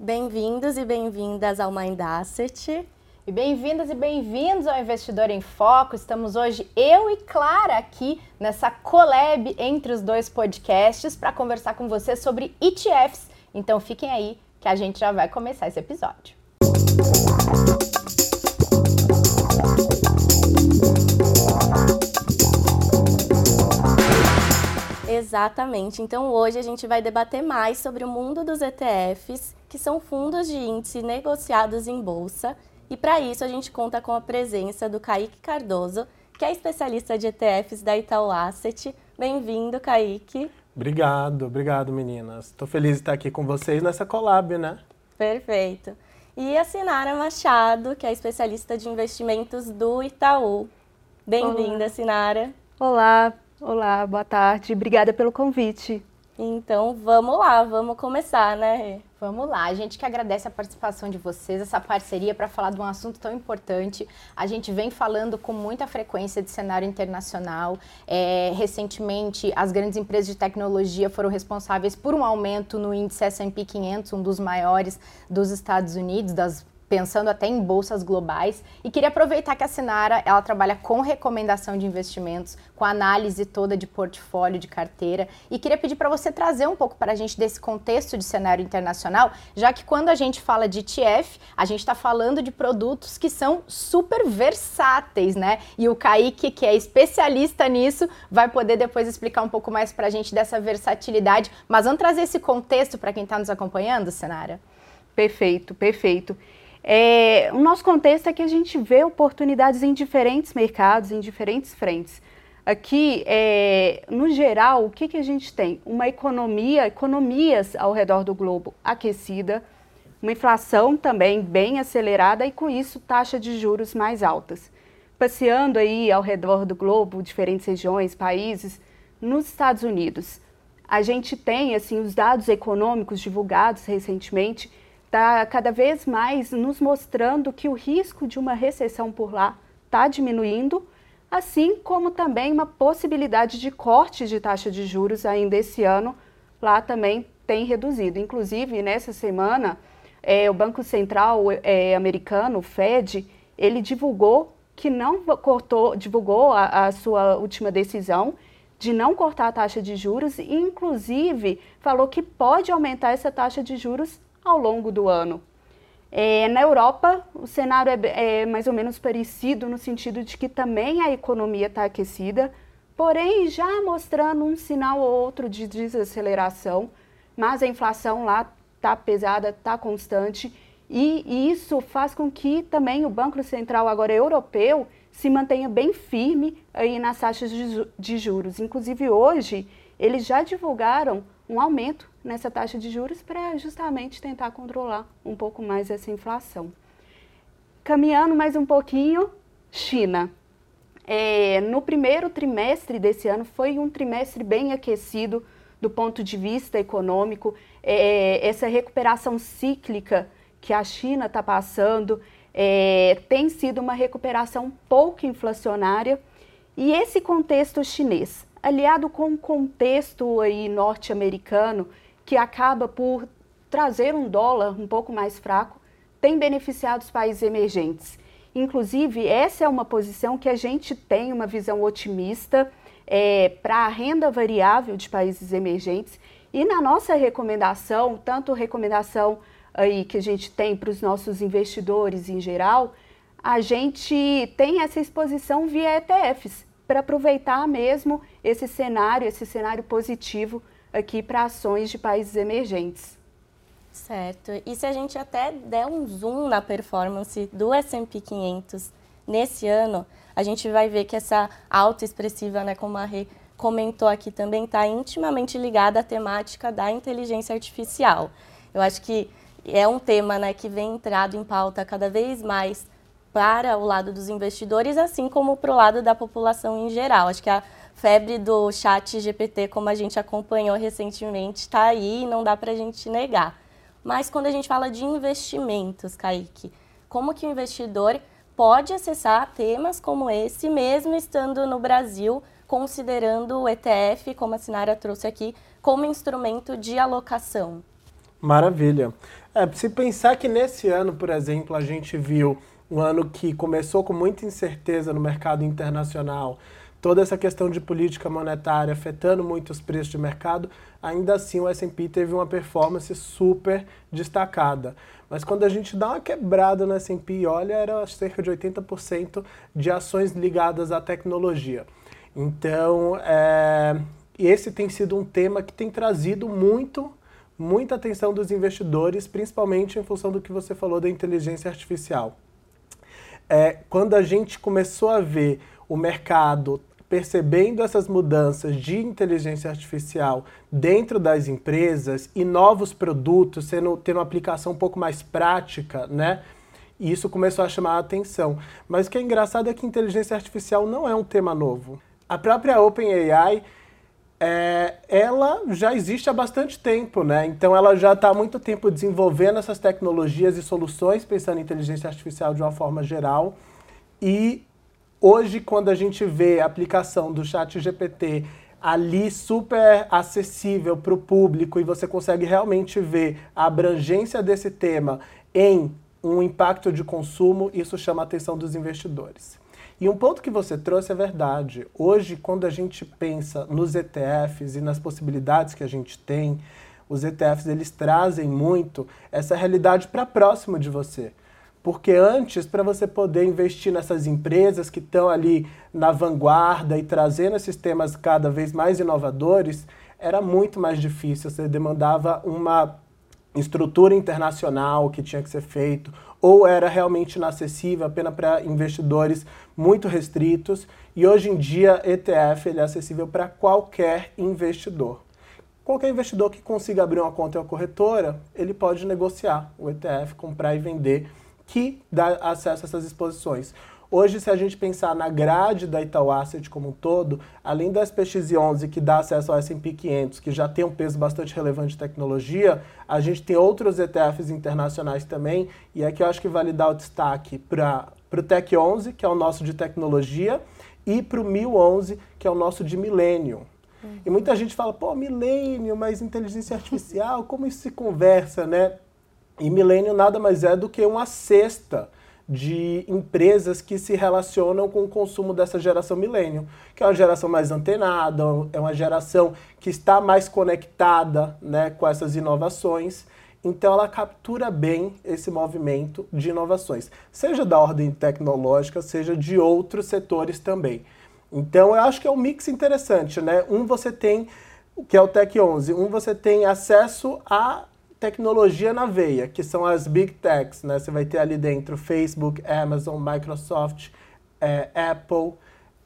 [0.00, 2.86] Bem-vindos e bem-vindas ao Mind Asset.
[3.26, 5.96] E bem-vindas e bem-vindos ao Investidor em Foco.
[5.96, 11.88] Estamos hoje eu e Clara aqui nessa collab entre os dois podcasts para conversar com
[11.88, 13.28] você sobre ETFs.
[13.52, 16.36] Então fiquem aí que a gente já vai começar esse episódio.
[25.08, 26.02] Exatamente.
[26.02, 30.46] Então hoje a gente vai debater mais sobre o mundo dos ETFs, que são fundos
[30.46, 32.56] de índice negociados em bolsa
[32.90, 36.06] e para isso a gente conta com a presença do Kaique Cardoso,
[36.38, 38.94] que é especialista de ETFs da Itaú Asset.
[39.18, 40.50] Bem-vindo, Kaique.
[40.74, 42.46] Obrigado, obrigado meninas.
[42.46, 44.78] Estou feliz de estar aqui com vocês nessa collab, né?
[45.18, 45.96] Perfeito.
[46.36, 50.68] E a Sinara Machado, que é especialista de investimentos do Itaú.
[51.26, 52.50] Bem-vinda, Sinara.
[52.78, 54.72] Olá, olá, boa tarde.
[54.72, 56.02] Obrigada pelo convite.
[56.38, 59.00] Então vamos lá, vamos começar, né?
[59.20, 62.80] Vamos lá, a gente que agradece a participação de vocês, essa parceria para falar de
[62.80, 64.06] um assunto tão importante.
[64.36, 67.76] A gente vem falando com muita frequência de cenário internacional.
[68.06, 73.64] É, recentemente, as grandes empresas de tecnologia foram responsáveis por um aumento no índice S&P
[73.64, 78.64] 500, um dos maiores dos Estados Unidos, das pensando até em bolsas globais.
[78.82, 83.76] E queria aproveitar que a Sinara, ela trabalha com recomendação de investimentos, com análise toda
[83.76, 85.28] de portfólio, de carteira.
[85.50, 88.64] E queria pedir para você trazer um pouco para a gente desse contexto de cenário
[88.64, 93.18] internacional, já que quando a gente fala de ETF, a gente está falando de produtos
[93.18, 95.58] que são super versáteis, né?
[95.76, 100.06] E o Kaique, que é especialista nisso, vai poder depois explicar um pouco mais para
[100.06, 101.50] a gente dessa versatilidade.
[101.68, 104.60] Mas vamos trazer esse contexto para quem está nos acompanhando, Sinara?
[105.14, 106.36] Perfeito, perfeito.
[106.82, 111.74] É, o nosso contexto é que a gente vê oportunidades em diferentes mercados, em diferentes
[111.74, 112.22] frentes.
[112.64, 115.80] Aqui, é, no geral, o que, que a gente tem?
[115.86, 119.64] Uma economia, economias ao redor do globo aquecida,
[120.22, 124.70] uma inflação também bem acelerada e, com isso, taxa de juros mais altas.
[125.18, 128.80] Passeando aí ao redor do globo, diferentes regiões, países,
[129.20, 130.40] nos Estados Unidos,
[130.86, 134.70] a gente tem assim os dados econômicos divulgados recentemente
[135.08, 140.06] está cada vez mais nos mostrando que o risco de uma recessão por lá está
[140.06, 140.86] diminuindo,
[141.30, 146.14] assim como também uma possibilidade de corte de taxa de juros ainda esse ano
[146.60, 148.18] lá também tem reduzido.
[148.18, 149.78] Inclusive, nessa semana,
[150.22, 153.26] é, o Banco Central é, americano, o Fed,
[153.56, 158.34] ele divulgou que não cortou, divulgou a, a sua última decisão
[158.78, 163.62] de não cortar a taxa de juros e, inclusive, falou que pode aumentar essa taxa
[163.62, 165.42] de juros ao longo do ano.
[166.10, 170.48] É, na Europa, o cenário é, é, mais ou menos parecido no sentido de que
[170.48, 172.52] também a economia está aquecida,
[172.96, 176.90] porém já mostrando um sinal ou outro de desaceleração,
[177.36, 180.52] mas a inflação lá está pesada, está constante,
[180.90, 186.56] e, isso faz com que também o Banco Central agora europeu se mantenha bem firme
[186.72, 187.50] aí nas taxas
[187.98, 188.58] de juros.
[188.58, 195.06] Inclusive hoje, eles já divulgaram um aumento nessa taxa de juros para justamente tentar controlar
[195.24, 196.72] um pouco mais essa inflação.
[197.84, 199.30] Caminhando mais um pouquinho,
[199.70, 200.30] China.
[201.06, 205.42] É, no primeiro trimestre desse ano foi um trimestre bem aquecido
[205.80, 207.54] do ponto de vista econômico.
[207.82, 210.28] É, essa recuperação cíclica
[210.60, 212.20] que a China está passando
[212.52, 216.20] é, tem sido uma recuperação pouco inflacionária.
[216.76, 220.40] E esse contexto chinês, aliado com o contexto
[220.70, 221.88] norte-americano,
[222.28, 223.26] que acaba por
[223.70, 225.80] trazer um dólar um pouco mais fraco,
[226.20, 228.18] tem beneficiado os países emergentes.
[228.54, 232.70] Inclusive, essa é uma posição que a gente tem uma visão otimista
[233.06, 236.20] é, para a renda variável de países emergentes.
[236.52, 239.38] E na nossa recomendação, tanto recomendação
[239.72, 242.92] aí que a gente tem para os nossos investidores em geral,
[243.42, 250.62] a gente tem essa exposição via ETFs, para aproveitar mesmo esse cenário, esse cenário positivo
[250.92, 253.18] aqui para ações de países emergentes.
[253.92, 254.52] Certo.
[254.64, 258.90] E se a gente até der um zoom na performance do S&P 500
[259.26, 263.26] nesse ano, a gente vai ver que essa alta expressiva, né, como a Rê
[263.56, 268.30] comentou aqui também, está intimamente ligada à temática da inteligência artificial.
[268.72, 269.28] Eu acho que
[269.64, 272.86] é um tema né, que vem entrado em pauta cada vez mais
[273.32, 277.28] para o lado dos investidores, assim como para o lado da população em geral.
[277.28, 277.62] Acho que a
[277.98, 282.70] febre do chat GPT, como a gente acompanhou recentemente, está aí e não dá para
[282.70, 283.60] a gente negar.
[284.04, 286.72] Mas quando a gente fala de investimentos, Kaique,
[287.08, 288.20] como que o investidor
[288.56, 294.94] pode acessar temas como esse, mesmo estando no Brasil, considerando o ETF, como a Sinara
[294.94, 297.82] trouxe aqui, como instrumento de alocação?
[298.40, 299.12] Maravilha.
[299.52, 302.58] É, se pensar que nesse ano, por exemplo, a gente viu
[302.88, 306.58] um ano que começou com muita incerteza no mercado internacional,
[307.00, 310.68] toda essa questão de política monetária afetando muito os preços de mercado,
[311.02, 314.96] ainda assim o S&P teve uma performance super destacada.
[315.30, 319.90] Mas quando a gente dá uma quebrada no S&P olha, era cerca de 80% de
[319.90, 321.86] ações ligadas à tecnologia.
[322.34, 324.00] Então, é,
[324.38, 327.12] esse tem sido um tema que tem trazido muito,
[327.58, 332.36] muita atenção dos investidores, principalmente em função do que você falou da inteligência artificial.
[333.48, 340.44] É, quando a gente começou a ver o mercado percebendo essas mudanças de inteligência artificial
[340.70, 346.42] dentro das empresas e novos produtos sendo tendo uma aplicação um pouco mais prática, né?
[347.00, 348.58] E isso começou a chamar a atenção.
[348.86, 352.00] Mas o que é engraçado é que inteligência artificial não é um tema novo.
[352.28, 353.62] A própria OpenAI,
[354.40, 357.46] é, ela já existe há bastante tempo, né?
[357.46, 362.08] Então ela já está há muito tempo desenvolvendo essas tecnologias e soluções pensando em inteligência
[362.08, 363.56] artificial de uma forma geral.
[364.20, 364.66] E
[365.20, 368.44] Hoje, quando a gente vê a aplicação do chat GPT
[368.80, 375.18] ali super acessível para o público e você consegue realmente ver a abrangência desse tema
[375.52, 375.92] em
[376.22, 379.58] um impacto de consumo, isso chama a atenção dos investidores.
[380.00, 381.84] E um ponto que você trouxe é verdade.
[381.92, 386.60] Hoje, quando a gente pensa nos ETFs e nas possibilidades que a gente tem,
[387.08, 391.32] os ETFs eles trazem muito essa realidade para próximo de você.
[391.88, 397.56] Porque antes, para você poder investir nessas empresas que estão ali na vanguarda e trazendo
[397.56, 399.86] esses temas cada vez mais inovadores,
[400.18, 401.48] era muito mais difícil.
[401.48, 402.98] Você demandava uma
[403.54, 406.12] estrutura internacional que tinha que ser feito,
[406.42, 410.86] ou era realmente inacessível apenas para investidores muito restritos.
[411.16, 415.22] E hoje em dia, ETF ele é acessível para qualquer investidor.
[415.82, 420.34] Qualquer investidor que consiga abrir uma conta em uma corretora, ele pode negociar o ETF,
[420.34, 421.30] comprar e vender
[421.68, 423.72] que dá acesso a essas exposições.
[424.10, 428.02] Hoje, se a gente pensar na grade da Itaú Asset como um todo, além da
[428.02, 431.98] SPX11, que dá acesso ao S&P 500, que já tem um peso bastante relevante de
[431.98, 436.88] tecnologia, a gente tem outros ETFs internacionais também, e aqui eu acho que vale dar
[436.88, 440.62] o destaque para o Tech 11, que é o nosso de tecnologia,
[441.06, 443.66] e para o 1011, que é o nosso de milênio.
[444.02, 444.20] Uhum.
[444.24, 448.94] E muita gente fala, pô, milênio, mas inteligência artificial, como isso se conversa, né?
[449.60, 452.08] E milênio nada mais é do que uma cesta
[452.48, 457.48] de empresas que se relacionam com o consumo dessa geração milênio, que é uma geração
[457.48, 463.26] mais antenada, é uma geração que está mais conectada né, com essas inovações.
[463.62, 470.06] Então ela captura bem esse movimento de inovações, seja da ordem tecnológica, seja de outros
[470.06, 471.04] setores também.
[471.52, 473.64] Então eu acho que é um mix interessante, né?
[473.68, 474.48] Um você tem,
[475.06, 477.84] que é o Tech 11, um você tem acesso a
[478.18, 480.98] tecnologia na veia, que são as big techs, né?
[480.98, 484.10] Você vai ter ali dentro Facebook, Amazon, Microsoft,
[484.60, 485.54] é, Apple.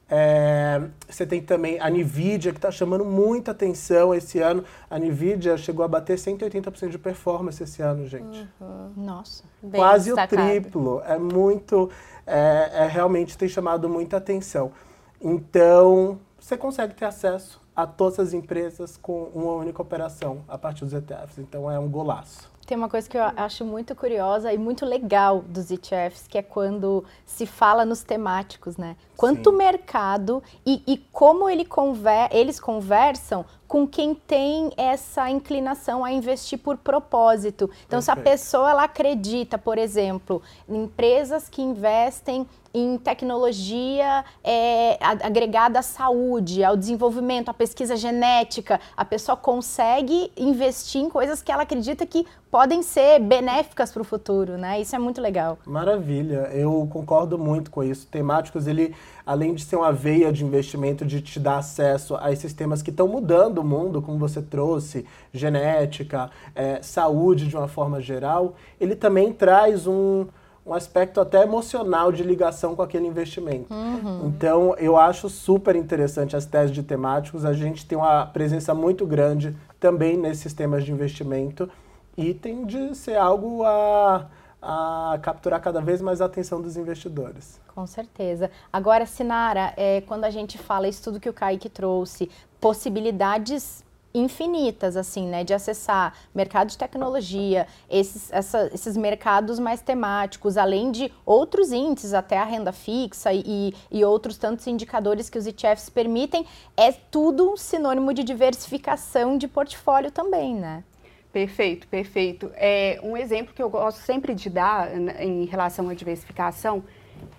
[0.09, 4.63] É, você tem também a Nvidia, que está chamando muita atenção esse ano.
[4.89, 8.47] A Nvidia chegou a bater 180% de performance esse ano, gente.
[8.61, 8.91] Uhum.
[8.95, 9.43] Nossa.
[9.71, 11.01] Quase o triplo.
[11.05, 11.89] É muito.
[12.27, 14.71] É, é, realmente tem chamado muita atenção.
[15.19, 20.85] Então, você consegue ter acesso a todas as empresas com uma única operação a partir
[20.85, 21.39] dos ETFs.
[21.39, 22.53] Então é um golaço.
[22.65, 26.41] Tem uma coisa que eu acho muito curiosa e muito legal dos ETFs, que é
[26.41, 28.95] quando se fala nos temáticos, né?
[29.17, 29.57] Quanto Sim.
[29.57, 36.57] mercado e, e como ele conver, eles conversam com quem tem essa inclinação a investir
[36.57, 37.69] por propósito.
[37.85, 38.03] Então, Perfeito.
[38.03, 45.79] se a pessoa ela acredita, por exemplo, em empresas que investem em tecnologia é, agregada
[45.79, 48.79] à saúde, ao desenvolvimento, à pesquisa genética.
[48.97, 54.05] A pessoa consegue investir em coisas que ela acredita que podem ser benéficas para o
[54.05, 54.79] futuro, né?
[54.79, 55.57] Isso é muito legal.
[55.65, 58.07] Maravilha, eu concordo muito com isso.
[58.07, 62.53] Temáticos, ele, além de ser uma veia de investimento, de te dar acesso a esses
[62.53, 67.99] temas que estão mudando o mundo, como você trouxe, genética, é, saúde de uma forma
[67.99, 70.27] geral, ele também traz um
[70.65, 73.73] um aspecto até emocional de ligação com aquele investimento.
[73.73, 74.27] Uhum.
[74.27, 77.43] Então, eu acho super interessante as teses de temáticos.
[77.43, 81.69] A gente tem uma presença muito grande também nesses temas de investimento
[82.17, 84.27] e tem de ser algo a,
[84.61, 87.59] a capturar cada vez mais a atenção dos investidores.
[87.75, 88.49] Com certeza.
[88.71, 92.29] Agora, Sinara, é, quando a gente fala isso tudo que o Kaique trouxe,
[92.61, 100.55] possibilidades infinitas, assim, né, de acessar mercado de tecnologia, esses, essa, esses mercados mais temáticos,
[100.55, 105.47] além de outros índices, até a renda fixa e, e outros tantos indicadores que os
[105.47, 106.45] ETFs permitem,
[106.77, 110.83] é tudo um sinônimo de diversificação de portfólio também, né?
[111.31, 112.51] Perfeito, perfeito.
[112.53, 116.83] É, um exemplo que eu gosto sempre de dar em relação à diversificação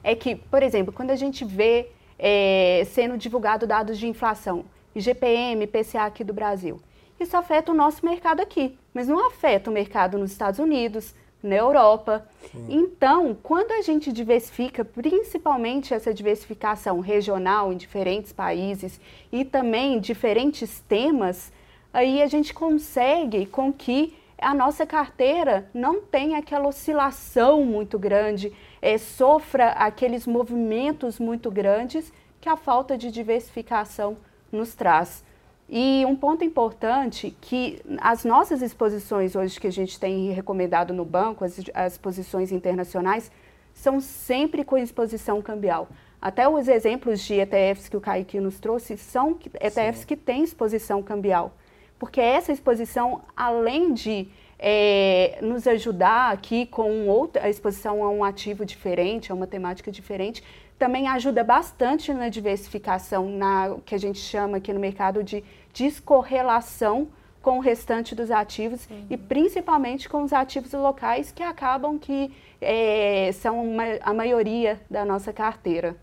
[0.03, 4.65] é que, por exemplo, quando a gente vê é, sendo divulgado dados de inflação,
[4.95, 6.81] IGPM, PCA aqui do Brasil,
[7.19, 11.57] isso afeta o nosso mercado aqui, mas não afeta o mercado nos Estados Unidos, na
[11.57, 12.27] Europa.
[12.51, 12.67] Sim.
[12.69, 20.81] Então, quando a gente diversifica, principalmente essa diversificação regional em diferentes países e também diferentes
[20.89, 21.53] temas,
[21.93, 28.53] aí a gente consegue com que a nossa carteira não tenha aquela oscilação muito grande,
[28.83, 34.17] é, sofra aqueles movimentos muito grandes que a falta de diversificação
[34.55, 35.25] nos traz.
[35.69, 41.05] E um ponto importante que as nossas exposições hoje que a gente tem recomendado no
[41.05, 43.31] banco, as, as posições internacionais,
[43.73, 45.89] são sempre com exposição cambial.
[46.21, 50.07] Até os exemplos de ETFs que o Kaique nos trouxe são ETFs Sim.
[50.07, 51.55] que têm exposição cambial.
[51.99, 58.25] Porque essa exposição, além de é, nos ajudar aqui com outra, a exposição a um
[58.25, 60.43] ativo diferente, a uma temática diferente,
[60.85, 67.09] também ajuda bastante na diversificação, na que a gente chama aqui no mercado de descorrelação
[67.41, 69.07] com o restante dos ativos uhum.
[69.09, 75.07] e principalmente com os ativos locais que acabam que é, são uma, a maioria da
[75.07, 75.97] nossa carteira.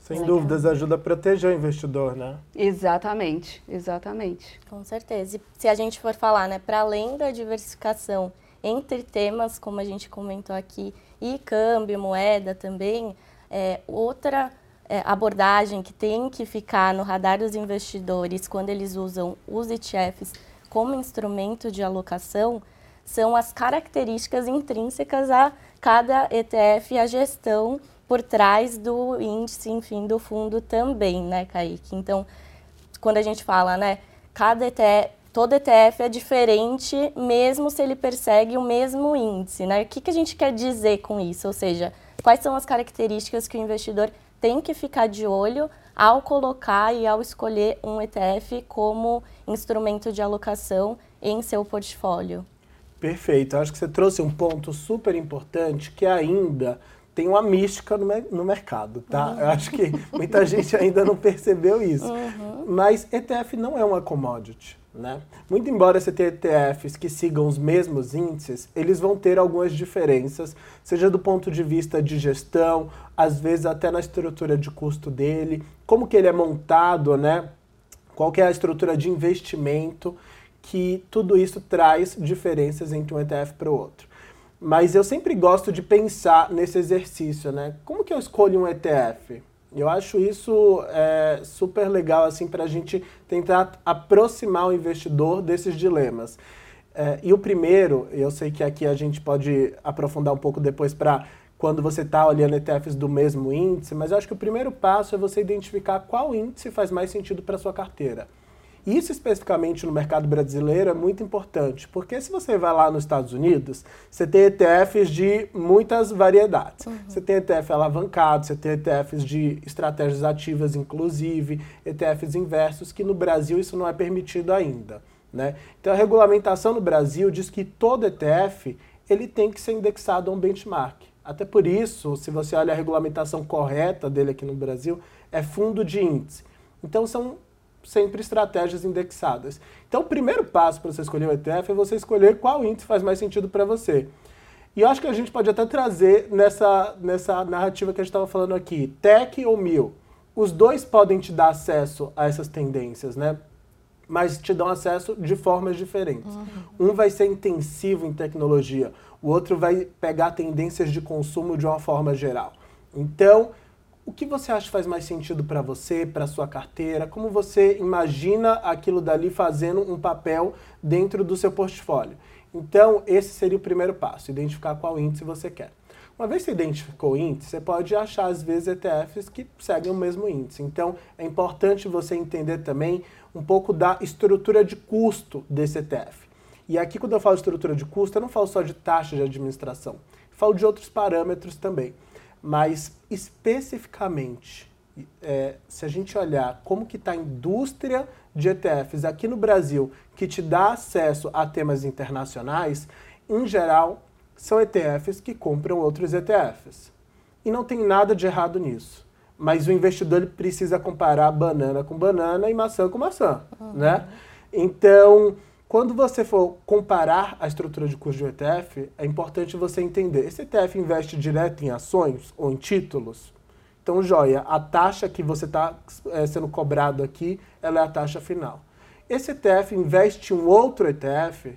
[0.00, 0.34] Sem Legal.
[0.34, 2.36] dúvidas, ajuda a proteger o investidor, né?
[2.52, 4.58] Exatamente, exatamente.
[4.68, 5.36] Com certeza.
[5.36, 9.84] E se a gente for falar, né, para além da diversificação entre temas, como a
[9.84, 13.14] gente comentou aqui, e câmbio, moeda também,
[13.50, 14.52] é, outra
[14.88, 20.32] é, abordagem que tem que ficar no radar dos investidores quando eles usam os ETFs
[20.68, 22.62] como instrumento de alocação
[23.04, 30.06] são as características intrínsecas a cada ETF e a gestão por trás do índice, enfim,
[30.06, 31.94] do fundo também, né, Kaique?
[31.94, 32.26] Então,
[33.00, 33.98] quando a gente fala, né,
[34.32, 39.82] cada ETF, todo ETF é diferente, mesmo se ele persegue o mesmo índice, né?
[39.82, 41.46] O que, que a gente quer dizer com isso?
[41.46, 41.92] Ou seja,
[42.22, 44.10] Quais são as características que o investidor
[44.40, 50.20] tem que ficar de olho ao colocar e ao escolher um ETF como instrumento de
[50.20, 52.44] alocação em seu portfólio?
[52.98, 53.56] Perfeito.
[53.56, 56.78] Acho que você trouxe um ponto super importante que ainda
[57.14, 59.30] tem uma mística no, no mercado, tá?
[59.30, 59.40] Uhum.
[59.40, 62.10] Eu acho que muita gente ainda não percebeu isso.
[62.12, 62.64] Uhum.
[62.68, 64.78] Mas ETF não é uma commodity.
[64.92, 65.20] Né?
[65.48, 70.56] Muito embora você tenha ETFs que sigam os mesmos índices, eles vão ter algumas diferenças,
[70.82, 75.62] seja do ponto de vista de gestão, às vezes até na estrutura de custo dele,
[75.86, 77.50] como que ele é montado, né?
[78.20, 80.14] qual que é a estrutura de investimento,
[80.60, 84.06] que tudo isso traz diferenças entre um ETF para o outro.
[84.60, 87.76] Mas eu sempre gosto de pensar nesse exercício, né?
[87.84, 89.42] Como que eu escolho um ETF?
[89.74, 95.74] Eu acho isso é, super legal assim para a gente tentar aproximar o investidor desses
[95.74, 96.38] dilemas.
[96.94, 100.92] É, e o primeiro, eu sei que aqui a gente pode aprofundar um pouco depois
[100.92, 101.24] para
[101.56, 105.14] quando você está olhando ETFs do mesmo índice, mas eu acho que o primeiro passo
[105.14, 108.28] é você identificar qual índice faz mais sentido para sua carteira.
[108.86, 113.32] Isso especificamente no mercado brasileiro é muito importante, porque se você vai lá nos Estados
[113.32, 116.86] Unidos, você tem ETFs de muitas variedades.
[116.86, 116.98] Uhum.
[117.06, 123.12] Você tem ETF alavancado, você tem ETFs de estratégias ativas, inclusive, ETFs inversos, que no
[123.12, 125.02] Brasil isso não é permitido ainda.
[125.32, 125.56] Né?
[125.80, 128.76] Então a regulamentação no Brasil diz que todo ETF
[129.08, 131.02] ele tem que ser indexado a um benchmark.
[131.24, 135.84] Até por isso, se você olha a regulamentação correta dele aqui no Brasil, é fundo
[135.84, 136.42] de índice.
[136.82, 137.36] Então são
[137.84, 139.60] sempre estratégias indexadas.
[139.88, 143.02] Então, o primeiro passo para você escolher o ETF é você escolher qual índice faz
[143.02, 144.08] mais sentido para você.
[144.74, 148.10] E eu acho que a gente pode até trazer nessa, nessa narrativa que a gente
[148.10, 149.94] estava falando aqui, tech ou mil.
[150.34, 153.36] Os dois podem te dar acesso a essas tendências, né?
[154.06, 156.34] Mas te dão acesso de formas diferentes.
[156.34, 156.90] Uhum.
[156.90, 161.78] Um vai ser intensivo em tecnologia, o outro vai pegar tendências de consumo de uma
[161.78, 162.52] forma geral.
[162.94, 163.50] Então,
[164.10, 167.06] o que você acha faz mais sentido para você, para sua carteira?
[167.06, 172.16] Como você imagina aquilo dali fazendo um papel dentro do seu portfólio?
[172.52, 175.70] Então, esse seria o primeiro passo, identificar qual índice você quer.
[176.18, 179.92] Uma vez que você identificou o índice, você pode achar, às vezes, ETFs que seguem
[179.92, 180.60] o mesmo índice.
[180.60, 186.28] Então, é importante você entender também um pouco da estrutura de custo desse ETF.
[186.68, 189.22] E aqui, quando eu falo estrutura de custo, eu não falo só de taxa de
[189.22, 190.00] administração,
[190.32, 191.94] falo de outros parâmetros também.
[192.42, 194.70] Mas especificamente,
[195.22, 199.92] é, se a gente olhar como que está a indústria de ETFs aqui no Brasil,
[200.16, 202.88] que te dá acesso a temas internacionais,
[203.28, 204.02] em geral,
[204.36, 206.92] são ETFs que compram outros ETFs.
[207.44, 209.06] E não tem nada de errado nisso.
[209.36, 213.72] Mas o investidor ele precisa comparar banana com banana e maçã com maçã, uhum.
[213.72, 214.06] né?
[214.52, 215.36] Então,
[215.70, 220.26] Quando você for comparar a estrutura de custo de um ETF, é importante você entender,
[220.26, 223.32] esse ETF investe direto em ações ou em títulos?
[223.80, 228.20] Então, joia, a taxa que você está é, sendo cobrado aqui, ela é a taxa
[228.20, 228.64] final.
[229.08, 231.56] Esse ETF investe em um outro ETF,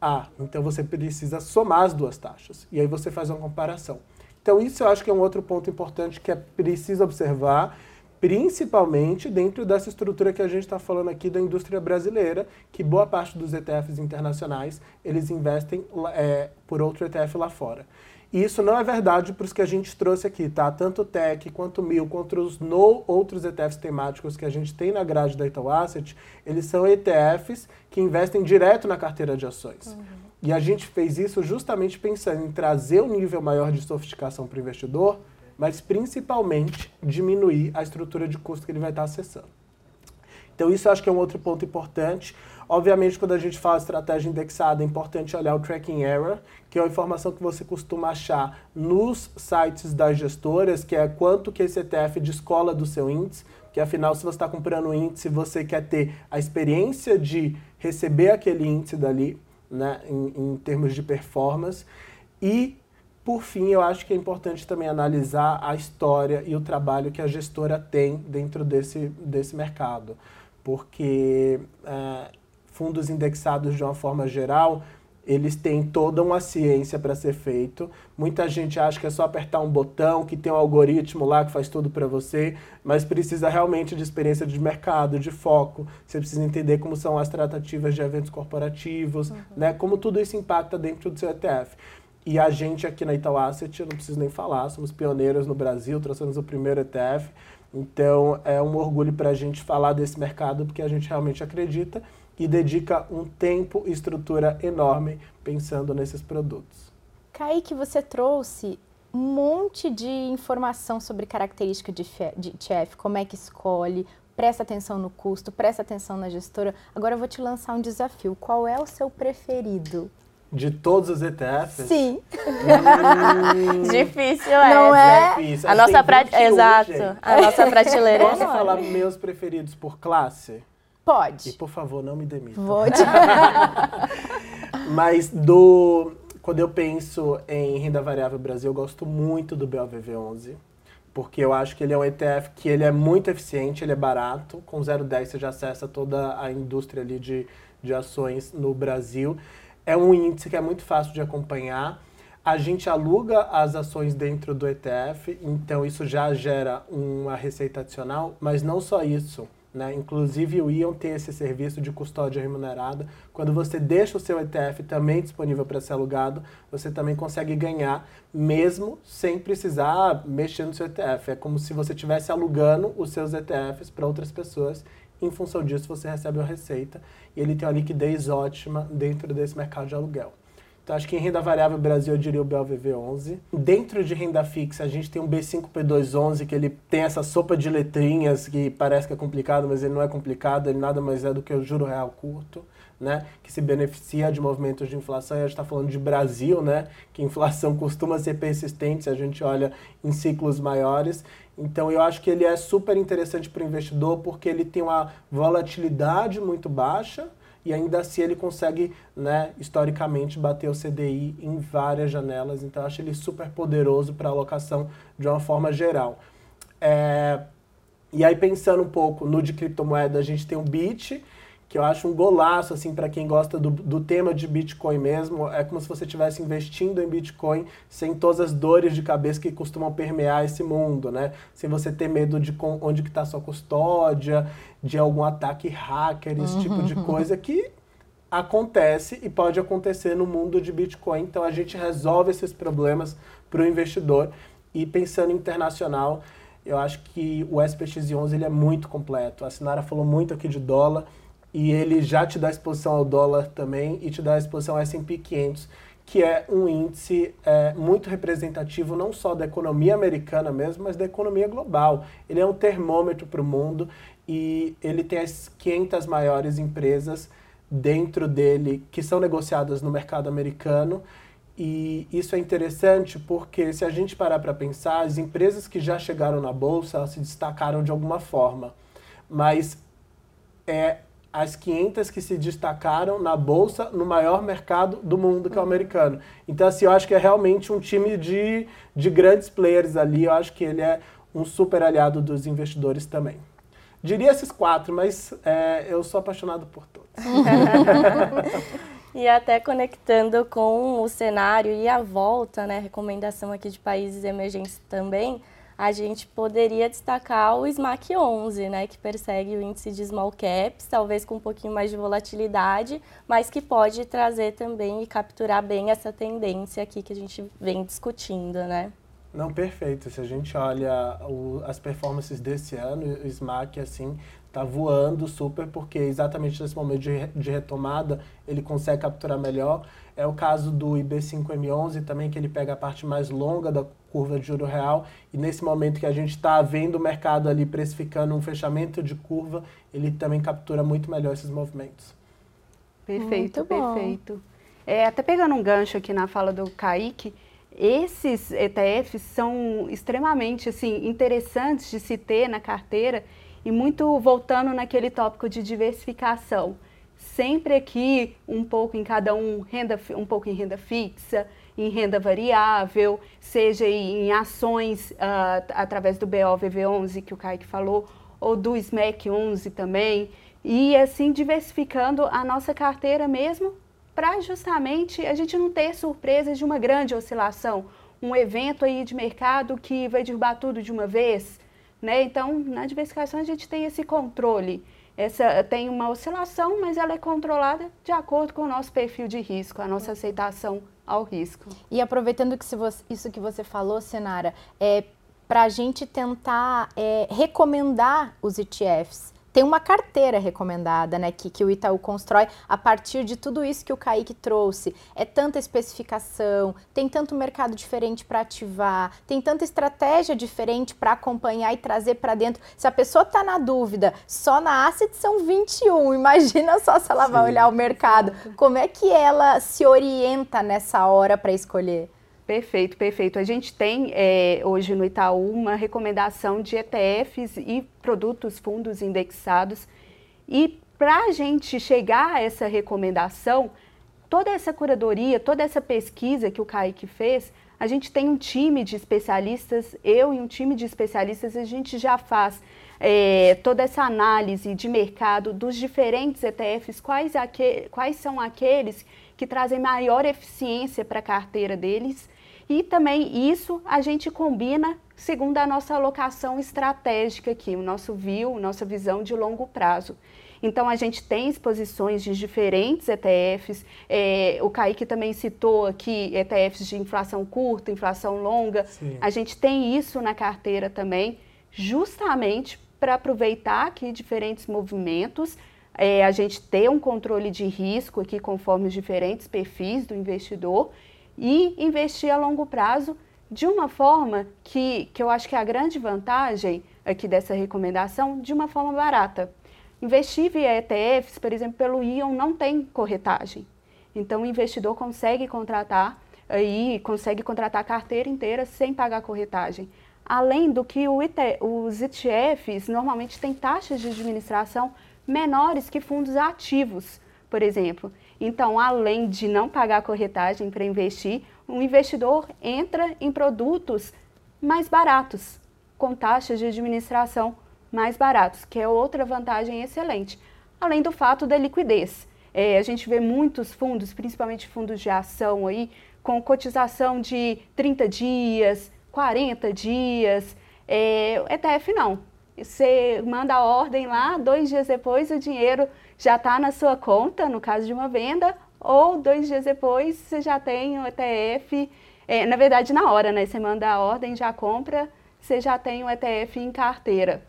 [0.00, 2.64] ah, então você precisa somar as duas taxas.
[2.70, 3.98] E aí você faz uma comparação.
[4.40, 7.76] Então, isso eu acho que é um outro ponto importante que é preciso observar
[8.20, 13.06] principalmente dentro dessa estrutura que a gente está falando aqui da indústria brasileira, que boa
[13.06, 15.84] parte dos ETFs internacionais eles investem
[16.14, 17.86] é, por outro ETF lá fora.
[18.30, 20.70] E isso não é verdade para os que a gente trouxe aqui, tá?
[20.70, 24.74] Tanto o TEC, quanto o MIL, quanto os no outros ETFs temáticos que a gente
[24.74, 29.46] tem na grade da Itaú Asset, eles são ETFs que investem direto na carteira de
[29.46, 29.86] ações.
[29.86, 30.04] Uhum.
[30.42, 34.58] E a gente fez isso justamente pensando em trazer um nível maior de sofisticação para
[34.58, 35.18] o investidor,
[35.58, 39.48] mas principalmente diminuir a estrutura de custo que ele vai estar acessando.
[40.54, 42.34] Então isso acho que é um outro ponto importante.
[42.68, 46.38] Obviamente, quando a gente fala estratégia indexada, é importante olhar o tracking error,
[46.68, 51.50] que é uma informação que você costuma achar nos sites das gestoras, que é quanto
[51.50, 55.28] que esse ETF descola do seu índice, que afinal, se você está comprando um índice,
[55.28, 61.02] você quer ter a experiência de receber aquele índice dali, né, em, em termos de
[61.02, 61.84] performance,
[62.42, 62.76] e
[63.28, 67.20] por fim, eu acho que é importante também analisar a história e o trabalho que
[67.20, 70.16] a gestora tem dentro desse, desse mercado,
[70.64, 72.30] porque é,
[72.72, 74.82] fundos indexados de uma forma geral,
[75.26, 77.90] eles têm toda uma ciência para ser feito.
[78.16, 81.52] Muita gente acha que é só apertar um botão, que tem um algoritmo lá que
[81.52, 85.86] faz tudo para você, mas precisa realmente de experiência de mercado, de foco.
[86.06, 89.36] Você precisa entender como são as tratativas de eventos corporativos, uhum.
[89.54, 89.74] né?
[89.74, 91.76] Como tudo isso impacta dentro do seu ETF.
[92.30, 95.54] E a gente aqui na Itaú Asset, eu não preciso nem falar, somos pioneiros no
[95.54, 97.30] Brasil, trouxemos o primeiro ETF.
[97.72, 102.02] Então é um orgulho para a gente falar desse mercado, porque a gente realmente acredita
[102.38, 106.92] e dedica um tempo e estrutura enorme pensando nesses produtos.
[107.32, 108.78] Kaique, você trouxe
[109.10, 115.08] um monte de informação sobre característica de ETF, como é que escolhe, presta atenção no
[115.08, 116.74] custo, presta atenção na gestora.
[116.94, 118.36] Agora eu vou te lançar um desafio.
[118.38, 120.10] Qual é o seu preferido?
[120.50, 121.86] De todos os ETFs?
[121.86, 122.20] Sim.
[122.34, 124.74] Hum, Difícil é.
[124.74, 125.34] Não é?
[125.36, 125.68] Difícil.
[125.68, 126.22] A, nossa pra...
[126.22, 126.92] Exato.
[127.20, 130.62] A nossa prateleira Posso é falar meus preferidos por classe?
[131.04, 131.50] Pode.
[131.50, 132.60] E por favor, não me demita.
[132.60, 132.98] Pode.
[134.90, 136.12] Mas do
[136.48, 140.54] quando eu penso em renda variável Brasil, eu gosto muito do BOVV11,
[141.12, 143.94] porque eu acho que ele é um ETF que ele é muito eficiente, ele é
[143.94, 147.46] barato, com 0,10 você já acessa toda a indústria ali de,
[147.82, 149.36] de ações no Brasil.
[149.88, 152.04] É um índice que é muito fácil de acompanhar.
[152.44, 158.36] A gente aluga as ações dentro do ETF, então isso já gera uma receita adicional,
[158.38, 159.48] mas não só isso.
[159.72, 159.94] Né?
[159.94, 163.06] Inclusive o Ion tem esse serviço de custódia remunerada.
[163.32, 168.06] Quando você deixa o seu ETF também disponível para ser alugado, você também consegue ganhar,
[168.32, 171.30] mesmo sem precisar mexer no seu ETF.
[171.30, 174.84] É como se você estivesse alugando os seus ETFs para outras pessoas
[175.20, 177.00] em função disso, você recebe uma receita
[177.36, 180.32] e ele tem uma liquidez ótima dentro desse mercado de aluguel.
[180.88, 183.40] Então, acho que em renda variável Brasil eu diria o BLVV11.
[183.52, 187.68] Dentro de renda fixa, a gente tem um B5P211, que ele tem essa sopa de
[187.68, 191.34] letrinhas que parece que é complicado, mas ele não é complicado, ele nada mais é
[191.34, 192.64] do que o juro real curto.
[192.98, 196.60] Né, que se beneficia de movimentos de inflação, e a gente está falando de Brasil,
[196.60, 199.70] né, que inflação costuma ser persistente se a gente olha
[200.02, 201.24] em ciclos maiores.
[201.58, 205.12] Então eu acho que ele é super interessante para o investidor porque ele tem uma
[205.30, 207.28] volatilidade muito baixa
[207.64, 212.62] e ainda assim ele consegue, né, historicamente, bater o CDI em várias janelas.
[212.62, 216.18] Então eu acho ele super poderoso para alocação de uma forma geral.
[216.80, 217.40] É...
[218.10, 221.22] E aí pensando um pouco no de criptomoeda, a gente tem o BIT,
[221.68, 225.46] que eu acho um golaço, assim, para quem gosta do, do tema de Bitcoin mesmo.
[225.48, 229.52] É como se você estivesse investindo em Bitcoin sem todas as dores de cabeça que
[229.52, 231.32] costumam permear esse mundo, né?
[231.52, 234.46] Sem você ter medo de com, onde que está sua custódia,
[234.82, 236.62] de algum ataque hacker, esse uhum.
[236.62, 237.70] tipo de coisa que
[238.30, 241.20] acontece e pode acontecer no mundo de Bitcoin.
[241.20, 243.14] Então a gente resolve esses problemas
[243.50, 244.30] para o investidor.
[244.72, 246.22] E pensando internacional,
[246.64, 249.44] eu acho que o SPX11 ele é muito completo.
[249.44, 251.04] A Sinara falou muito aqui de dólar
[251.52, 255.18] e ele já te dá exposição ao dólar também e te dá exposição ao S&P
[255.18, 255.68] 500,
[256.04, 261.04] que é um índice é, muito representativo não só da economia americana mesmo, mas da
[261.04, 262.04] economia global.
[262.28, 263.88] Ele é um termômetro para o mundo
[264.26, 267.28] e ele tem as 500 maiores empresas
[267.70, 271.02] dentro dele que são negociadas no mercado americano.
[271.56, 275.98] E isso é interessante porque se a gente parar para pensar, as empresas que já
[275.98, 278.72] chegaram na bolsa, se destacaram de alguma forma.
[279.28, 279.76] Mas
[280.66, 280.98] é
[281.38, 285.62] as 500 que se destacaram na bolsa no maior mercado do mundo, que é o
[285.62, 286.18] americano.
[286.48, 290.24] Então, assim, eu acho que é realmente um time de, de grandes players ali.
[290.24, 290.98] Eu acho que ele é
[291.32, 293.36] um super aliado dos investidores também.
[294.02, 297.08] Diria esses quatro, mas é, eu sou apaixonado por todos.
[299.14, 304.82] e até conectando com o cenário e a volta, né, recomendação aqui de países emergentes
[304.88, 305.40] também,
[305.78, 310.88] a gente poderia destacar o SMAC 11, né, que persegue o índice de small caps,
[310.90, 315.92] talvez com um pouquinho mais de volatilidade, mas que pode trazer também e capturar bem
[315.92, 318.92] essa tendência aqui que a gente vem discutindo, né?
[319.32, 320.10] Não, perfeito.
[320.10, 324.18] Se a gente olha o, as performances desse ano, o SMAC, assim,
[324.58, 329.86] tá voando super, porque exatamente nesse momento de, de retomada ele consegue capturar melhor.
[330.16, 334.40] É o caso do IB5M11 também, que ele pega a parte mais longa da curva
[334.40, 338.34] de juro real, e nesse momento que a gente está vendo o mercado ali precificando
[338.34, 339.62] um fechamento de curva,
[339.94, 342.14] ele também captura muito melhor esses movimentos.
[343.06, 344.42] Perfeito, perfeito.
[344.86, 347.32] É, até pegando um gancho aqui na fala do Kaique,
[347.76, 353.22] esses ETFs são extremamente assim, interessantes de se ter na carteira
[353.64, 356.76] e muito voltando naquele tópico de diversificação.
[357.16, 362.18] Sempre aqui um pouco em cada um, renda, um pouco em renda fixa, em renda
[362.18, 368.08] variável, seja em ações uh, através do BOVV11 que o Kaique falou,
[368.40, 370.30] ou do SMEC 11 também,
[370.64, 373.74] e assim diversificando a nossa carteira mesmo
[374.14, 377.86] para justamente a gente não ter surpresas de uma grande oscilação,
[378.20, 381.60] um evento aí de mercado que vai derrubar tudo de uma vez,
[382.00, 382.22] né?
[382.22, 384.84] Então, na diversificação a gente tem esse controle.
[385.16, 389.40] Essa tem uma oscilação, mas ela é controlada de acordo com o nosso perfil de
[389.40, 391.68] risco, a nossa aceitação ao risco.
[391.90, 392.64] E aproveitando que
[393.10, 395.02] isso que você falou, Senara, é
[395.48, 401.64] para a gente tentar é, recomendar os ETFs tem uma carteira recomendada, né, que, que
[401.64, 404.94] o Itaú constrói a partir de tudo isso que o Kaique trouxe.
[405.16, 411.72] É tanta especificação, tem tanto mercado diferente para ativar, tem tanta estratégia diferente para acompanhar
[411.72, 412.62] e trazer para dentro.
[412.76, 417.26] Se a pessoa está na dúvida, só na Asset são 21, imagina só se ela
[417.26, 417.32] Sim.
[417.32, 418.30] vai olhar o mercado.
[418.54, 422.08] Como é que ela se orienta nessa hora para escolher?
[422.48, 423.38] Perfeito, perfeito.
[423.38, 429.86] A gente tem é, hoje no Itaú uma recomendação de ETFs e produtos fundos indexados.
[430.48, 433.70] E para a gente chegar a essa recomendação,
[434.30, 438.82] toda essa curadoria, toda essa pesquisa que o Kaique fez, a gente tem um time
[438.82, 442.62] de especialistas, eu e um time de especialistas, a gente já faz
[442.98, 447.34] é, toda essa análise de mercado dos diferentes ETFs, quais,
[447.90, 449.04] quais são aqueles
[449.36, 452.26] que trazem maior eficiência para a carteira deles
[452.68, 458.58] e também isso a gente combina segundo a nossa alocação estratégica aqui, o nosso view,
[458.60, 460.16] nossa visão de longo prazo.
[460.62, 463.84] Então, a gente tem exposições de diferentes ETFs.
[464.08, 468.84] É, o Kaique também citou aqui ETFs de inflação curta, inflação longa.
[468.86, 469.16] Sim.
[469.20, 471.38] A gente tem isso na carteira também,
[471.70, 475.56] justamente para aproveitar aqui diferentes movimentos.
[475.94, 480.90] É, a gente ter um controle de risco aqui conforme os diferentes perfis do investidor
[481.38, 483.16] e investir a longo prazo
[483.50, 488.40] de uma forma que, que eu acho que é a grande vantagem aqui dessa recomendação,
[488.40, 489.50] de uma forma barata.
[490.02, 493.66] Investir via ETFs, por exemplo, pelo ION não tem corretagem.
[494.14, 499.88] Então o investidor consegue contratar aí, consegue contratar a carteira inteira sem pagar corretagem.
[500.24, 504.92] Além do que os ETFs normalmente têm taxas de administração
[505.26, 508.12] menores que fundos ativos, por exemplo.
[508.40, 514.12] Então, além de não pagar corretagem para investir, o investidor entra em produtos
[514.60, 515.60] mais baratos,
[515.96, 517.56] com taxas de administração
[517.90, 520.38] mais baratos, que é outra vantagem excelente.
[520.80, 522.28] Além do fato da liquidez.
[522.54, 525.90] É, a gente vê muitos fundos, principalmente fundos de ação aí,
[526.22, 530.56] com cotização de 30 dias, 40 dias.
[530.86, 532.20] É, ETF não.
[532.56, 537.48] Você manda a ordem lá, dois dias depois o dinheiro já está na sua conta,
[537.48, 541.88] no caso de uma venda, ou dois dias depois você já tem o ETF,
[542.26, 543.46] é, na verdade na hora, né?
[543.46, 545.08] Você manda a ordem, já compra,
[545.40, 547.42] você já tem o ETF em carteira.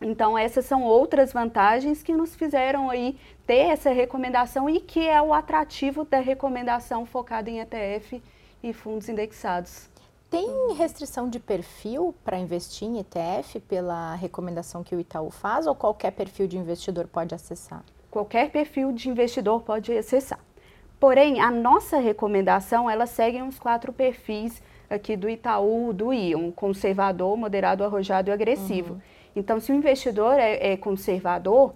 [0.00, 5.20] Então essas são outras vantagens que nos fizeram aí ter essa recomendação e que é
[5.20, 8.22] o atrativo da recomendação focada em ETF
[8.62, 9.90] e fundos indexados.
[10.30, 15.74] Tem restrição de perfil para investir em ETF pela recomendação que o Itaú faz ou
[15.74, 17.82] qualquer perfil de investidor pode acessar?
[18.08, 20.38] Qualquer perfil de investidor pode acessar.
[21.00, 27.36] Porém, a nossa recomendação, ela segue uns quatro perfis aqui do Itaú, do ION, conservador,
[27.36, 28.94] moderado, arrojado e agressivo.
[28.94, 29.00] Uhum.
[29.34, 31.74] Então, se o investidor é, é conservador,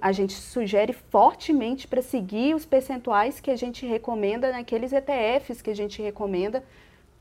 [0.00, 5.70] a gente sugere fortemente para seguir os percentuais que a gente recomenda naqueles ETFs que
[5.70, 6.62] a gente recomenda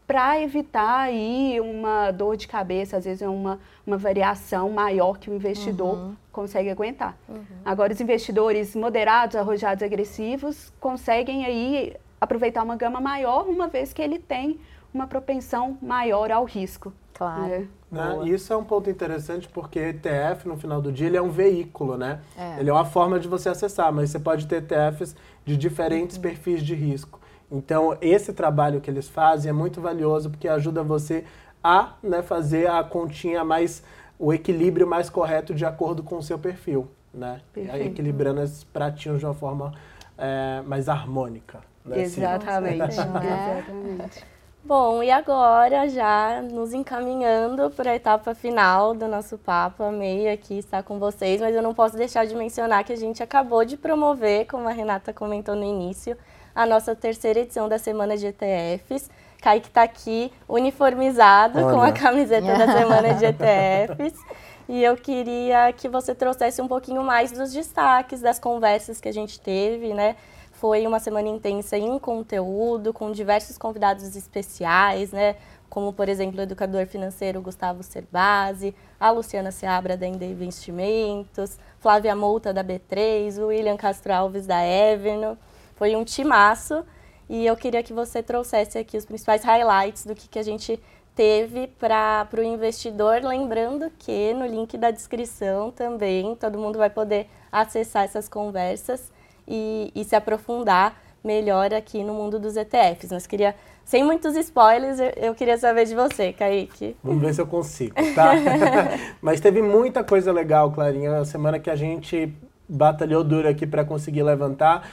[0.10, 5.30] para evitar aí uma dor de cabeça, às vezes é uma, uma variação maior que
[5.30, 6.16] o investidor uhum.
[6.32, 7.16] consegue aguentar.
[7.30, 7.44] Uhum.
[7.64, 14.02] Agora, os investidores moderados, arrojados, agressivos, conseguem aí aproveitar uma gama maior, uma vez que
[14.02, 14.60] ele tem
[14.92, 16.92] uma propensão maior ao risco.
[17.14, 17.48] Claro.
[17.48, 17.68] Né?
[17.92, 18.30] Né?
[18.30, 21.98] Isso é um ponto interessante porque ETF, no final do dia, ele é um veículo,
[21.98, 22.20] né?
[22.36, 22.60] É.
[22.60, 26.24] Ele é uma forma de você acessar, mas você pode ter ETFs de diferentes uhum.
[26.24, 27.20] perfis de risco.
[27.52, 31.24] Então, esse trabalho que eles fazem é muito valioso porque ajuda você
[31.64, 33.84] a né, fazer a continha mais,
[34.18, 37.42] o equilíbrio mais correto de acordo com o seu perfil, né?
[37.56, 39.74] Equilibrando esses pratinhos de uma forma
[40.18, 41.60] é, mais harmônica.
[41.84, 42.02] Né?
[42.02, 42.94] Exatamente.
[42.94, 44.26] Exatamente.
[44.64, 50.60] Bom, e agora já nos encaminhando para a etapa final do nosso papo, amei aqui
[50.60, 53.78] estar com vocês, mas eu não posso deixar de mencionar que a gente acabou de
[53.78, 56.16] promover, como a Renata comentou no início,
[56.60, 59.10] a nossa terceira edição da Semana de ETFs.
[59.42, 61.74] Kaique está aqui uniformizado Olha.
[61.74, 64.20] com a camiseta da Semana de ETFs.
[64.68, 69.12] E eu queria que você trouxesse um pouquinho mais dos destaques das conversas que a
[69.14, 70.18] gente teve, né?
[70.52, 75.38] Foi uma semana intensa em conteúdo, com diversos convidados especiais, né?
[75.70, 82.14] Como, por exemplo, o educador financeiro Gustavo Cerbasi, a Luciana Seabra da Ende Investimentos, Flávia
[82.18, 85.38] Mouta da B3, o William Castro Alves da Everno.
[85.80, 86.84] Foi um timaço
[87.30, 90.78] e eu queria que você trouxesse aqui os principais highlights do que, que a gente
[91.16, 93.22] teve para o investidor.
[93.24, 99.10] Lembrando que no link da descrição também todo mundo vai poder acessar essas conversas
[99.48, 103.14] e, e se aprofundar melhor aqui no mundo dos ETFs.
[103.14, 106.98] Mas queria, sem muitos spoilers, eu, eu queria saber de você, Kaique.
[107.02, 108.34] Vamos ver se eu consigo, tá?
[109.22, 112.34] Mas teve muita coisa legal, Clarinha, a semana que a gente
[112.68, 114.88] batalhou duro aqui para conseguir levantar.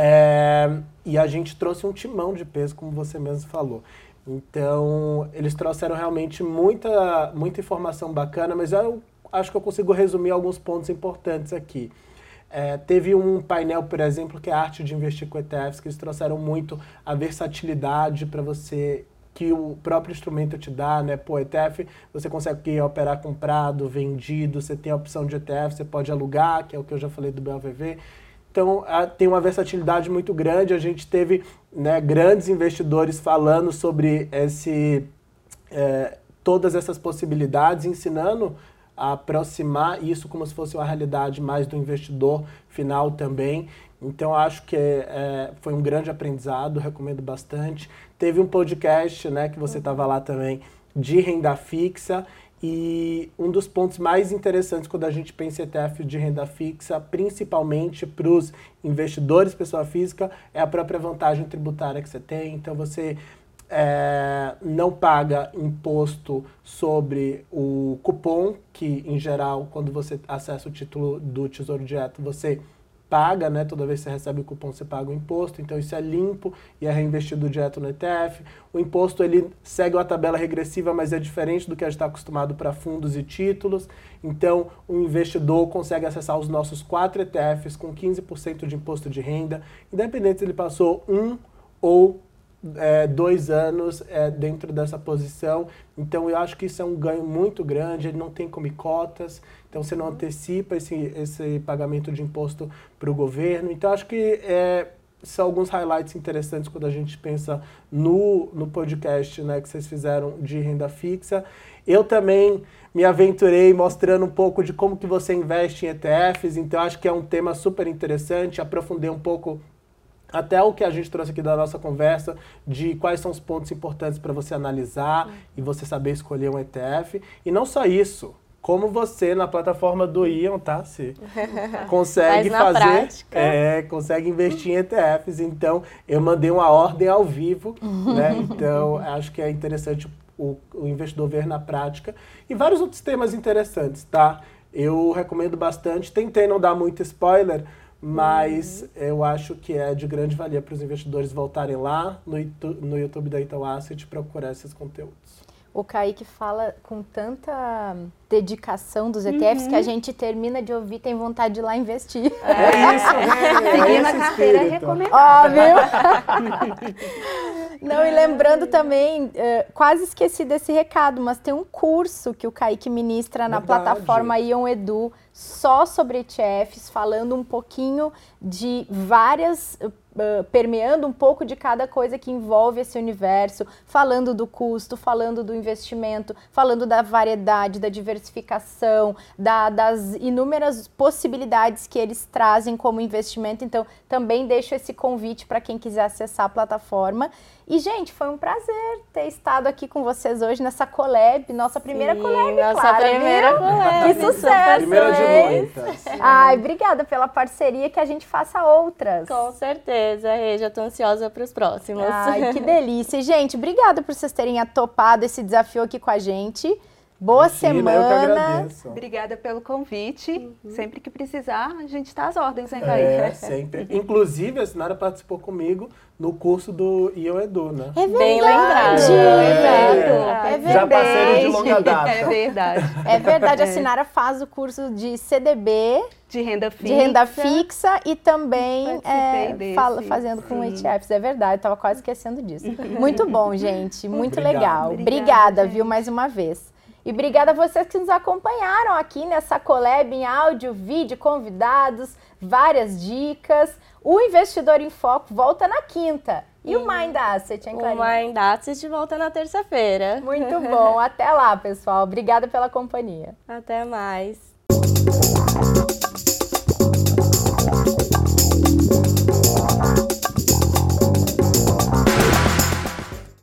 [0.00, 0.70] É,
[1.04, 3.82] e a gente trouxe um timão de peso, como você mesmo falou.
[4.24, 10.30] Então, eles trouxeram realmente muita, muita informação bacana, mas eu acho que eu consigo resumir
[10.30, 11.90] alguns pontos importantes aqui.
[12.48, 15.88] É, teve um painel, por exemplo, que é a arte de investir com ETFs, que
[15.88, 21.16] eles trouxeram muito a versatilidade para você que o próprio instrumento te dá, né?
[21.16, 26.12] Pô, ETF, você consegue operar comprado, vendido, você tem a opção de ETF, você pode
[26.12, 27.98] alugar, que é o que eu já falei do BLVV.
[28.58, 30.74] Então, a, tem uma versatilidade muito grande.
[30.74, 35.04] A gente teve né, grandes investidores falando sobre esse,
[35.70, 38.56] é, todas essas possibilidades, ensinando
[38.96, 43.68] a aproximar isso como se fosse uma realidade mais do investidor final também.
[44.02, 47.88] Então, acho que é, foi um grande aprendizado, recomendo bastante.
[48.18, 50.62] Teve um podcast, né, que você estava lá também,
[50.96, 52.26] de renda fixa.
[52.62, 57.00] E um dos pontos mais interessantes quando a gente pensa em ETF de renda fixa,
[57.00, 62.54] principalmente para os investidores, pessoa física, é a própria vantagem tributária que você tem.
[62.54, 63.16] Então, você
[63.70, 71.20] é, não paga imposto sobre o cupom, que em geral, quando você acessa o título
[71.20, 72.60] do Tesouro Direto, você
[73.08, 73.64] paga, né?
[73.64, 75.60] Toda vez que você recebe o cupom, você paga o imposto.
[75.60, 78.42] Então isso é limpo e é reinvestido direto no ETF.
[78.72, 82.06] O imposto ele segue uma tabela regressiva, mas é diferente do que a gente está
[82.06, 83.88] acostumado para fundos e títulos.
[84.22, 89.62] Então o investidor consegue acessar os nossos quatro ETFs com 15% de imposto de renda,
[89.92, 91.38] independente se ele passou um
[91.80, 92.20] ou
[92.76, 95.68] é, dois anos é, dentro dessa posição.
[95.96, 98.08] Então eu acho que isso é um ganho muito grande.
[98.08, 103.10] Ele não tem como cotas, então você não antecipa esse, esse pagamento de imposto para
[103.10, 103.70] o governo.
[103.70, 104.88] Então acho que é,
[105.22, 110.38] são alguns highlights interessantes quando a gente pensa no, no podcast né, que vocês fizeram
[110.40, 111.44] de renda fixa.
[111.86, 112.62] Eu também
[112.94, 117.08] me aventurei mostrando um pouco de como que você investe em ETFs, então acho que
[117.08, 119.60] é um tema super interessante, aprofundei um pouco
[120.32, 122.36] até o que a gente trouxe aqui da nossa conversa,
[122.66, 127.22] de quais são os pontos importantes para você analisar e você saber escolher um ETF.
[127.44, 130.84] E não só isso, como você na plataforma do Ion, tá?
[130.84, 131.14] Se
[131.88, 135.40] consegue fazer, é, consegue investir em ETFs.
[135.40, 138.36] Então, eu mandei uma ordem ao vivo, né?
[138.58, 142.14] Então, acho que é interessante o, o investidor ver na prática.
[142.48, 144.42] E vários outros temas interessantes, tá?
[144.72, 146.12] Eu recomendo bastante.
[146.12, 147.64] Tentei não dar muito spoiler,
[148.00, 148.88] mas uhum.
[148.94, 152.38] eu acho que é de grande valia para os investidores voltarem lá no,
[152.80, 155.48] no YouTube da Itaú Asset procurar esses conteúdos.
[155.74, 157.94] O Kaique fala com tanta
[158.28, 159.68] dedicação dos ETFs uhum.
[159.68, 162.32] que a gente termina de ouvir tem vontade de ir lá investir.
[162.42, 165.44] É, isso, é, Seguir na carteira é recomendado.
[165.44, 165.62] Óbvio.
[167.80, 169.30] Não, e lembrando também, uh,
[169.72, 173.84] quase esqueci desse recado, mas tem um curso que o Kaique ministra na Verdade.
[173.84, 179.78] plataforma Ion Edu só sobre ETFs, falando um pouquinho de várias
[180.18, 185.44] Uh, permeando um pouco de cada coisa que envolve esse universo, falando do custo, falando
[185.44, 193.00] do investimento, falando da variedade, da diversificação, da, das inúmeras possibilidades que eles trazem como
[193.00, 193.64] investimento.
[193.64, 197.30] Então, também deixo esse convite para quem quiser acessar a plataforma.
[197.70, 202.14] E, gente, foi um prazer ter estado aqui com vocês hoje nessa collab, nossa primeira
[202.14, 203.58] Sim, collab, nossa Clara, primeira viu?
[203.58, 204.14] collab.
[204.14, 206.04] Que sucesso, Primeira de muitas.
[206.18, 209.28] Ai, obrigada pela parceria, que a gente faça outras.
[209.28, 212.06] Com certeza, Rê, já tô ansiosa para os próximos.
[212.08, 213.20] Ai, que delícia.
[213.20, 216.74] Gente, obrigada por vocês terem topado esse desafio aqui com a gente.
[217.20, 218.68] Boa Imagina, semana.
[218.84, 220.50] Obrigada pelo convite.
[220.68, 223.34] Sempre que precisar, a gente está às ordens, hein, É, Raí?
[223.34, 223.88] sempre.
[223.90, 227.90] Inclusive, a Sinara participou comigo no curso do IO Edu, né?
[227.96, 228.18] É verdade.
[228.18, 229.00] Bem lembrado.
[229.12, 230.72] É É verdade.
[230.72, 232.08] Já parceiro de longa data.
[232.10, 232.84] É verdade.
[233.04, 236.84] É verdade, a Sinara faz o curso de CDB, De renda fixa.
[236.86, 240.68] de renda fixa e também é, fala- fazendo com sim.
[240.68, 241.10] ETFs.
[241.10, 242.66] É verdade, eu tava quase esquecendo disso.
[242.96, 244.08] Muito bom, gente.
[244.08, 244.52] Muito Obrigado.
[244.54, 244.86] legal.
[244.92, 245.72] Obrigada, Obrigada, gente.
[245.74, 246.77] viu, mais uma vez.
[247.08, 253.02] E obrigada a vocês que nos acompanharam aqui nessa collab em áudio, vídeo, convidados, várias
[253.02, 253.74] dicas.
[254.04, 256.44] O Investidor em Foco volta na quinta.
[256.62, 256.86] E o uhum.
[256.86, 258.02] Mind Asset, hein, Clarinha?
[258.02, 260.20] O Mind Asset volta na terça-feira.
[260.20, 260.98] Muito bom.
[260.98, 262.04] Até lá, pessoal.
[262.04, 263.34] Obrigada pela companhia.
[263.48, 264.38] Até mais.